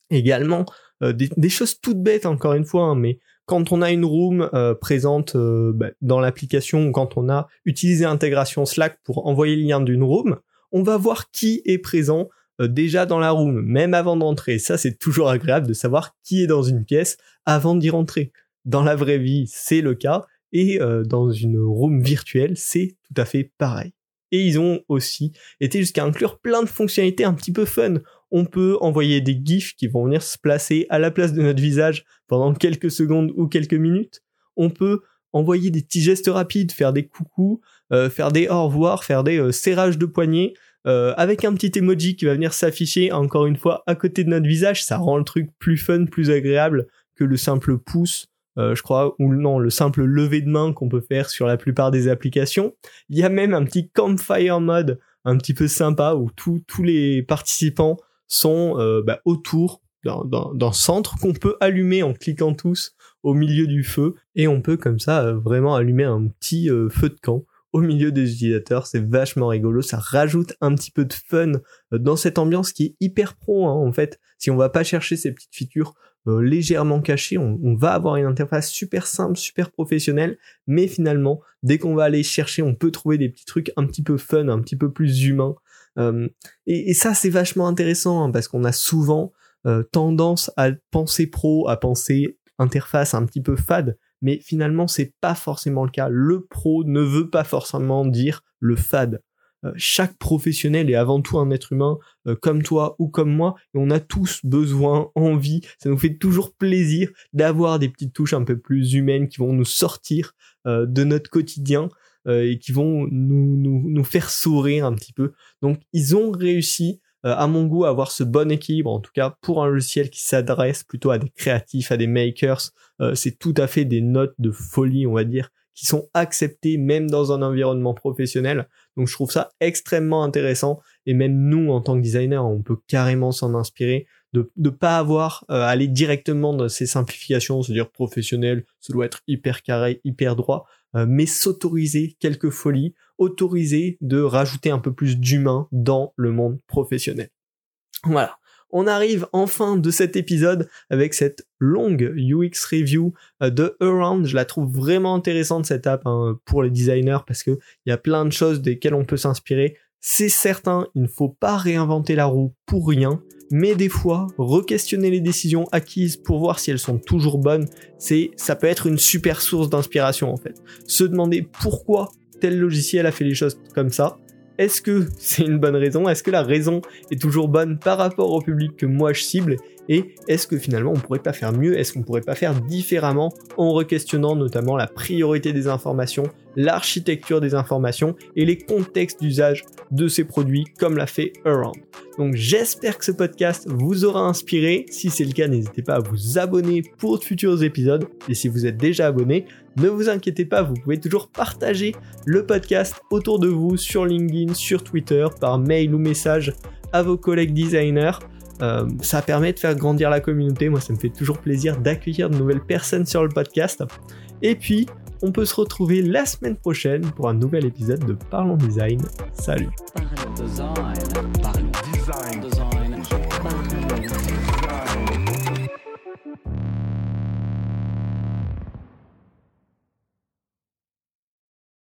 Également, 0.09 0.65
euh, 1.01 1.13
des, 1.13 1.49
choses 1.49 1.79
toutes 1.79 2.01
bêtes 2.01 2.25
encore 2.25 2.53
une 2.53 2.65
fois, 2.65 2.83
hein, 2.83 2.95
mais 2.95 3.19
quand 3.45 3.71
on 3.71 3.81
a 3.81 3.91
une 3.91 4.05
room 4.05 4.49
euh, 4.53 4.73
présente 4.73 5.35
euh, 5.35 5.73
bah, 5.73 5.89
dans 6.01 6.19
l'application 6.19 6.87
ou 6.87 6.91
quand 6.91 7.17
on 7.17 7.29
a 7.29 7.47
utilisé 7.65 8.05
l'intégration 8.05 8.65
Slack 8.65 8.99
pour 9.03 9.27
envoyer 9.27 9.55
le 9.55 9.63
lien 9.63 9.81
d'une 9.81 10.03
room, 10.03 10.39
on 10.71 10.81
va 10.81 10.97
voir 10.97 11.29
qui 11.31 11.61
est 11.65 11.77
présent 11.77 12.29
déjà 12.67 13.05
dans 13.05 13.19
la 13.19 13.31
room, 13.31 13.61
même 13.61 13.93
avant 13.93 14.17
d'entrer. 14.17 14.59
Ça, 14.59 14.77
c'est 14.77 14.97
toujours 14.97 15.29
agréable 15.29 15.67
de 15.67 15.73
savoir 15.73 16.15
qui 16.23 16.43
est 16.43 16.47
dans 16.47 16.63
une 16.63 16.85
pièce 16.85 17.17
avant 17.45 17.75
d'y 17.75 17.89
rentrer. 17.89 18.31
Dans 18.65 18.83
la 18.83 18.95
vraie 18.95 19.17
vie, 19.17 19.45
c'est 19.47 19.81
le 19.81 19.95
cas, 19.95 20.25
et 20.53 20.79
euh, 20.81 21.03
dans 21.03 21.31
une 21.31 21.59
room 21.59 22.01
virtuelle, 22.01 22.53
c'est 22.55 22.95
tout 23.03 23.21
à 23.21 23.25
fait 23.25 23.51
pareil. 23.57 23.93
Et 24.31 24.45
ils 24.45 24.59
ont 24.59 24.81
aussi 24.87 25.33
été 25.59 25.79
jusqu'à 25.79 26.05
inclure 26.05 26.39
plein 26.39 26.63
de 26.63 26.69
fonctionnalités 26.69 27.23
un 27.23 27.33
petit 27.33 27.51
peu 27.51 27.65
fun. 27.65 27.95
On 28.31 28.45
peut 28.45 28.77
envoyer 28.81 29.21
des 29.21 29.39
gifs 29.43 29.75
qui 29.75 29.87
vont 29.87 30.05
venir 30.05 30.23
se 30.23 30.37
placer 30.37 30.87
à 30.89 30.97
la 30.97 31.11
place 31.11 31.33
de 31.33 31.41
notre 31.41 31.61
visage 31.61 32.05
pendant 32.27 32.53
quelques 32.53 32.89
secondes 32.89 33.31
ou 33.35 33.47
quelques 33.47 33.73
minutes. 33.73 34.23
On 34.55 34.69
peut 34.69 35.01
envoyer 35.33 35.69
des 35.71 35.81
petits 35.81 36.01
gestes 36.01 36.29
rapides, 36.29 36.71
faire 36.71 36.93
des 36.93 37.05
coucous, 37.05 37.61
euh, 37.91 38.09
faire 38.09 38.31
des 38.31 38.47
au 38.47 38.65
revoir, 38.65 39.03
faire 39.03 39.23
des 39.23 39.51
serrages 39.51 39.97
de 39.97 40.05
poignets. 40.05 40.53
Euh, 40.85 41.13
avec 41.15 41.45
un 41.45 41.53
petit 41.53 41.71
emoji 41.77 42.15
qui 42.15 42.25
va 42.25 42.33
venir 42.33 42.53
s'afficher 42.53 43.11
encore 43.11 43.45
une 43.45 43.55
fois 43.55 43.83
à 43.87 43.95
côté 43.95 44.23
de 44.23 44.29
notre 44.29 44.47
visage, 44.47 44.83
ça 44.83 44.97
rend 44.97 45.17
le 45.17 45.23
truc 45.23 45.49
plus 45.59 45.77
fun, 45.77 46.05
plus 46.05 46.29
agréable 46.29 46.87
que 47.15 47.23
le 47.23 47.37
simple 47.37 47.77
pouce, 47.77 48.27
euh, 48.57 48.75
je 48.75 48.83
crois, 48.83 49.15
ou 49.19 49.33
non, 49.33 49.59
le 49.59 49.69
simple 49.69 50.03
lever 50.03 50.41
de 50.41 50.49
main 50.49 50.73
qu'on 50.73 50.89
peut 50.89 51.01
faire 51.01 51.29
sur 51.29 51.47
la 51.47 51.57
plupart 51.57 51.91
des 51.91 52.09
applications. 52.09 52.75
Il 53.09 53.17
y 53.17 53.23
a 53.23 53.29
même 53.29 53.53
un 53.53 53.63
petit 53.63 53.89
campfire 53.89 54.59
mode 54.59 54.99
un 55.25 55.37
petit 55.37 55.53
peu 55.53 55.69
sympa 55.69 56.15
où 56.15 56.29
tous 56.35 56.83
les 56.83 57.23
participants 57.23 57.97
sont 58.27 58.77
euh, 58.77 59.01
bah, 59.01 59.21
autour 59.23 59.81
d'un 60.03 60.73
centre 60.73 61.17
qu'on 61.17 61.31
peut 61.31 61.55
allumer 61.61 62.03
en 62.03 62.13
cliquant 62.13 62.53
tous 62.53 62.93
au 63.21 63.33
milieu 63.33 63.67
du 63.67 63.85
feu 63.85 64.15
et 64.35 64.49
on 64.49 64.59
peut 64.59 64.75
comme 64.75 64.99
ça 64.99 65.31
vraiment 65.31 65.75
allumer 65.75 66.03
un 66.03 66.27
petit 66.27 66.67
feu 66.67 67.07
de 67.07 67.15
camp 67.21 67.45
au 67.73 67.81
milieu 67.81 68.11
des 68.11 68.31
utilisateurs, 68.31 68.85
c'est 68.85 69.03
vachement 69.03 69.47
rigolo, 69.47 69.81
ça 69.81 69.97
rajoute 69.97 70.53
un 70.61 70.75
petit 70.75 70.91
peu 70.91 71.05
de 71.05 71.13
fun 71.13 71.53
euh, 71.91 71.97
dans 71.97 72.15
cette 72.15 72.37
ambiance 72.37 72.71
qui 72.71 72.85
est 72.85 72.95
hyper 72.99 73.35
pro 73.35 73.67
hein, 73.67 73.73
en 73.73 73.91
fait. 73.91 74.19
Si 74.37 74.51
on 74.51 74.55
va 74.55 74.69
pas 74.69 74.83
chercher 74.83 75.17
ces 75.17 75.33
petites 75.33 75.55
features 75.55 75.95
euh, 76.27 76.39
légèrement 76.41 77.01
cachées, 77.01 77.37
on, 77.37 77.75
va 77.75 77.93
avoir 77.93 78.15
une 78.15 78.25
interface 78.25 78.69
super 78.69 79.07
simple, 79.07 79.37
super 79.37 79.71
professionnelle, 79.71 80.37
mais 80.67 80.87
finalement, 80.87 81.41
dès 81.63 81.79
qu'on 81.79 81.95
va 81.95 82.03
aller 82.03 82.23
chercher, 82.23 82.61
on 82.61 82.75
peut 82.75 82.91
trouver 82.91 83.17
des 83.17 83.29
petits 83.29 83.45
trucs 83.45 83.71
un 83.75 83.85
petit 83.87 84.03
peu 84.03 84.17
fun, 84.17 84.47
un 84.47 84.61
petit 84.61 84.77
peu 84.77 84.91
plus 84.91 85.23
humains. 85.25 85.55
Euh, 85.97 86.29
et, 86.67 86.93
ça, 86.93 87.13
c'est 87.13 87.29
vachement 87.29 87.67
intéressant 87.67 88.23
hein, 88.23 88.31
parce 88.31 88.47
qu'on 88.47 88.63
a 88.63 88.71
souvent 88.71 89.33
tendance 89.93 90.51
à 90.57 90.71
penser 90.91 91.25
pro, 91.25 91.69
à 91.69 91.77
penser 91.77 92.37
interface 92.59 93.13
un 93.13 93.25
petit 93.25 93.41
peu 93.41 93.55
fade, 93.55 93.97
mais 94.23 94.39
finalement 94.39 94.87
c'est 94.87 95.13
pas 95.21 95.35
forcément 95.35 95.83
le 95.83 95.91
cas. 95.91 96.09
Le 96.09 96.45
pro 96.45 96.83
ne 96.83 97.01
veut 97.01 97.29
pas 97.29 97.43
forcément 97.43 98.05
dire 98.05 98.41
le 98.59 98.75
fade. 98.75 99.21
Euh, 99.65 99.71
chaque 99.75 100.17
professionnel 100.17 100.89
est 100.89 100.95
avant 100.95 101.21
tout 101.21 101.37
un 101.39 101.51
être 101.51 101.71
humain 101.71 101.97
euh, 102.27 102.35
comme 102.35 102.63
toi 102.63 102.95
ou 102.99 103.07
comme 103.07 103.31
moi 103.31 103.55
et 103.73 103.77
on 103.77 103.91
a 103.91 103.99
tous 103.99 104.41
besoin, 104.43 105.11
envie, 105.15 105.61
ça 105.77 105.89
nous 105.89 105.97
fait 105.97 106.15
toujours 106.15 106.53
plaisir 106.53 107.11
d'avoir 107.33 107.79
des 107.79 107.89
petites 107.89 108.13
touches 108.13 108.33
un 108.33 108.43
peu 108.43 108.57
plus 108.57 108.93
humaines 108.93 109.27
qui 109.27 109.37
vont 109.37 109.53
nous 109.53 109.65
sortir 109.65 110.33
euh, 110.65 110.85
de 110.85 111.03
notre 111.03 111.29
quotidien 111.29 111.89
et 112.25 112.57
qui 112.57 112.71
vont 112.71 113.05
nous, 113.11 114.03
faire 114.05 114.29
sourire 114.29 114.85
un 114.85 114.93
petit 114.93 115.11
peu. 115.11 115.33
Donc 115.61 115.81
ils 115.91 116.15
ont 116.15 116.31
réussi 116.31 117.01
euh, 117.01 117.02
à 117.23 117.47
mon 117.47 117.65
goût, 117.65 117.85
avoir 117.85 118.11
ce 118.11 118.23
bon 118.23 118.51
équilibre, 118.51 118.91
en 118.91 118.99
tout 118.99 119.11
cas 119.13 119.35
pour 119.41 119.63
un 119.63 119.67
logiciel 119.67 120.09
qui 120.09 120.21
s'adresse 120.21 120.83
plutôt 120.83 121.11
à 121.11 121.17
des 121.17 121.29
créatifs, 121.29 121.91
à 121.91 121.97
des 121.97 122.07
makers, 122.07 122.71
euh, 123.01 123.15
c'est 123.15 123.37
tout 123.37 123.53
à 123.57 123.67
fait 123.67 123.85
des 123.85 124.01
notes 124.01 124.35
de 124.39 124.51
folie, 124.51 125.07
on 125.07 125.13
va 125.13 125.23
dire, 125.23 125.49
qui 125.73 125.85
sont 125.85 126.07
acceptées 126.13 126.77
même 126.77 127.09
dans 127.09 127.31
un 127.31 127.41
environnement 127.41 127.93
professionnel. 127.93 128.67
Donc 128.95 129.07
je 129.07 129.13
trouve 129.13 129.31
ça 129.31 129.49
extrêmement 129.59 130.23
intéressant. 130.23 130.79
Et 131.05 131.13
même 131.13 131.35
nous 131.35 131.71
en 131.71 131.81
tant 131.81 131.95
que 131.95 132.01
designer, 132.01 132.45
on 132.45 132.61
peut 132.61 132.77
carrément 132.87 133.31
s'en 133.31 133.55
inspirer. 133.55 134.05
De 134.33 134.51
ne 134.57 134.69
pas 134.69 134.97
avoir 134.97 135.45
euh, 135.51 135.61
aller 135.61 135.87
directement 135.87 136.53
dans 136.53 136.69
ces 136.69 136.85
simplifications, 136.85 137.61
c'est-à-dire 137.61 137.89
professionnel, 137.91 138.65
ça 138.79 138.93
doit 138.93 139.05
être 139.05 139.21
hyper 139.27 139.61
carré, 139.61 140.01
hyper 140.03 140.35
droit, 140.35 140.65
mais 140.95 141.25
s'autoriser 141.25 142.15
quelques 142.19 142.49
folies 142.49 142.93
autorisé 143.17 143.97
de 144.01 144.21
rajouter 144.21 144.69
un 144.69 144.79
peu 144.79 144.93
plus 144.93 145.17
d'humain 145.17 145.67
dans 145.71 146.13
le 146.15 146.31
monde 146.31 146.59
professionnel. 146.67 147.29
Voilà. 148.03 148.37
On 148.75 148.87
arrive 148.87 149.27
enfin 149.33 149.77
de 149.77 149.91
cet 149.91 150.15
épisode 150.15 150.67
avec 150.89 151.13
cette 151.13 151.47
longue 151.59 152.11
UX 152.17 152.65
review 152.71 153.13
euh, 153.43 153.51
de 153.51 153.77
Around. 153.79 154.25
Je 154.25 154.35
la 154.35 154.45
trouve 154.45 154.75
vraiment 154.75 155.13
intéressante 155.13 155.67
cette 155.67 155.85
app 155.85 156.01
hein, 156.05 156.39
pour 156.43 156.63
les 156.63 156.71
designers 156.71 157.19
parce 157.27 157.43
que 157.43 157.51
il 157.85 157.89
y 157.89 157.91
a 157.91 157.97
plein 157.97 158.25
de 158.25 158.31
choses 158.31 158.63
desquelles 158.63 158.95
on 158.95 159.05
peut 159.05 159.15
s'inspirer. 159.15 159.77
C'est 160.05 160.27
certain, 160.27 160.87
il 160.95 161.03
ne 161.03 161.07
faut 161.07 161.29
pas 161.29 161.55
réinventer 161.55 162.13
la 162.15 162.25
roue 162.25 162.53
pour 162.65 162.89
rien, 162.89 163.23
mais 163.51 163.73
des 163.73 163.87
fois, 163.87 164.27
re-questionner 164.37 165.09
les 165.09 165.21
décisions 165.21 165.63
acquises 165.71 166.17
pour 166.17 166.39
voir 166.39 166.59
si 166.59 166.71
elles 166.71 166.77
sont 166.77 166.97
toujours 166.97 167.37
bonnes, 167.37 167.69
c'est, 167.99 168.31
ça 168.35 168.57
peut 168.57 168.67
être 168.67 168.85
une 168.85 168.97
super 168.97 169.39
source 169.39 169.69
d'inspiration 169.69 170.33
en 170.33 170.35
fait. 170.35 170.61
Se 170.85 171.05
demander 171.05 171.41
pourquoi 171.41 172.11
tel 172.41 172.59
logiciel 172.59 173.05
a 173.05 173.13
fait 173.13 173.23
les 173.23 173.33
choses 173.33 173.57
comme 173.73 173.91
ça, 173.91 174.17
est-ce 174.57 174.81
que 174.81 175.07
c'est 175.17 175.43
une 175.43 175.59
bonne 175.59 175.75
raison? 175.75 176.07
Est-ce 176.07 176.23
que 176.23 176.31
la 176.31 176.43
raison 176.43 176.81
est 177.11 177.21
toujours 177.21 177.47
bonne 177.47 177.79
par 177.79 177.97
rapport 177.97 178.31
au 178.31 178.41
public 178.41 178.75
que 178.77 178.85
moi 178.85 179.13
je 179.13 179.21
cible? 179.21 179.57
Et 179.89 180.15
est-ce 180.29 180.47
que 180.47 180.57
finalement 180.57 180.91
on 180.91 180.99
pourrait 180.99 181.19
pas 181.19 181.33
faire 181.33 181.51
mieux? 181.51 181.77
Est-ce 181.77 181.93
qu'on 181.93 182.03
pourrait 182.03 182.21
pas 182.21 182.35
faire 182.35 182.53
différemment 182.55 183.33
en 183.57 183.73
re-questionnant 183.73 184.35
notamment 184.35 184.77
la 184.77 184.87
priorité 184.87 185.51
des 185.51 185.67
informations, 185.67 186.23
l'architecture 186.55 187.41
des 187.41 187.53
informations 187.53 188.15
et 188.37 188.45
les 188.45 188.57
contextes 188.57 189.21
d'usage 189.21 189.65
de 189.91 190.07
ces 190.07 190.23
produits 190.23 190.63
comme 190.79 190.95
l'a 190.95 191.07
fait 191.07 191.33
Around? 191.43 191.75
Donc 192.17 192.35
j'espère 192.35 192.97
que 192.97 193.03
ce 193.03 193.11
podcast 193.11 193.67
vous 193.67 194.05
aura 194.05 194.21
inspiré. 194.21 194.85
Si 194.89 195.09
c'est 195.09 195.25
le 195.25 195.33
cas, 195.33 195.47
n'hésitez 195.47 195.81
pas 195.81 195.95
à 195.95 195.99
vous 195.99 196.37
abonner 196.37 196.83
pour 196.97 197.19
de 197.19 197.23
futurs 197.23 197.61
épisodes. 197.63 198.05
Et 198.29 198.35
si 198.35 198.47
vous 198.47 198.65
êtes 198.65 198.77
déjà 198.77 199.07
abonné, 199.07 199.45
ne 199.77 199.89
vous 199.89 200.09
inquiétez 200.09 200.45
pas, 200.45 200.61
vous 200.61 200.75
pouvez 200.75 200.99
toujours 200.99 201.27
partager 201.29 201.95
le 202.25 202.45
podcast 202.45 203.01
autour 203.09 203.39
de 203.39 203.47
vous 203.47 203.77
sur 203.77 204.05
LinkedIn, 204.05 204.53
sur 204.53 204.83
Twitter, 204.83 205.25
par 205.39 205.57
mail 205.59 205.93
ou 205.93 205.97
message 205.97 206.53
à 206.91 207.01
vos 207.01 207.17
collègues 207.17 207.53
designers. 207.53 208.19
Euh, 208.61 208.87
ça 209.01 209.21
permet 209.21 209.51
de 209.51 209.59
faire 209.59 209.75
grandir 209.75 210.09
la 210.09 210.19
communauté. 210.19 210.69
Moi, 210.69 210.79
ça 210.79 210.93
me 210.93 210.99
fait 210.99 211.09
toujours 211.09 211.39
plaisir 211.39 211.77
d'accueillir 211.77 212.29
de 212.29 212.37
nouvelles 212.37 212.63
personnes 212.63 213.05
sur 213.05 213.23
le 213.23 213.29
podcast. 213.29 213.83
Et 214.41 214.55
puis, 214.55 214.85
on 215.23 215.31
peut 215.31 215.45
se 215.45 215.55
retrouver 215.55 216.01
la 216.01 216.25
semaine 216.25 216.55
prochaine 216.55 217.01
pour 217.01 217.29
un 217.29 217.33
nouvel 217.33 217.65
épisode 217.65 218.05
de 218.05 218.13
Parlons 218.29 218.57
Design. 218.57 219.01
Salut. 219.33 219.69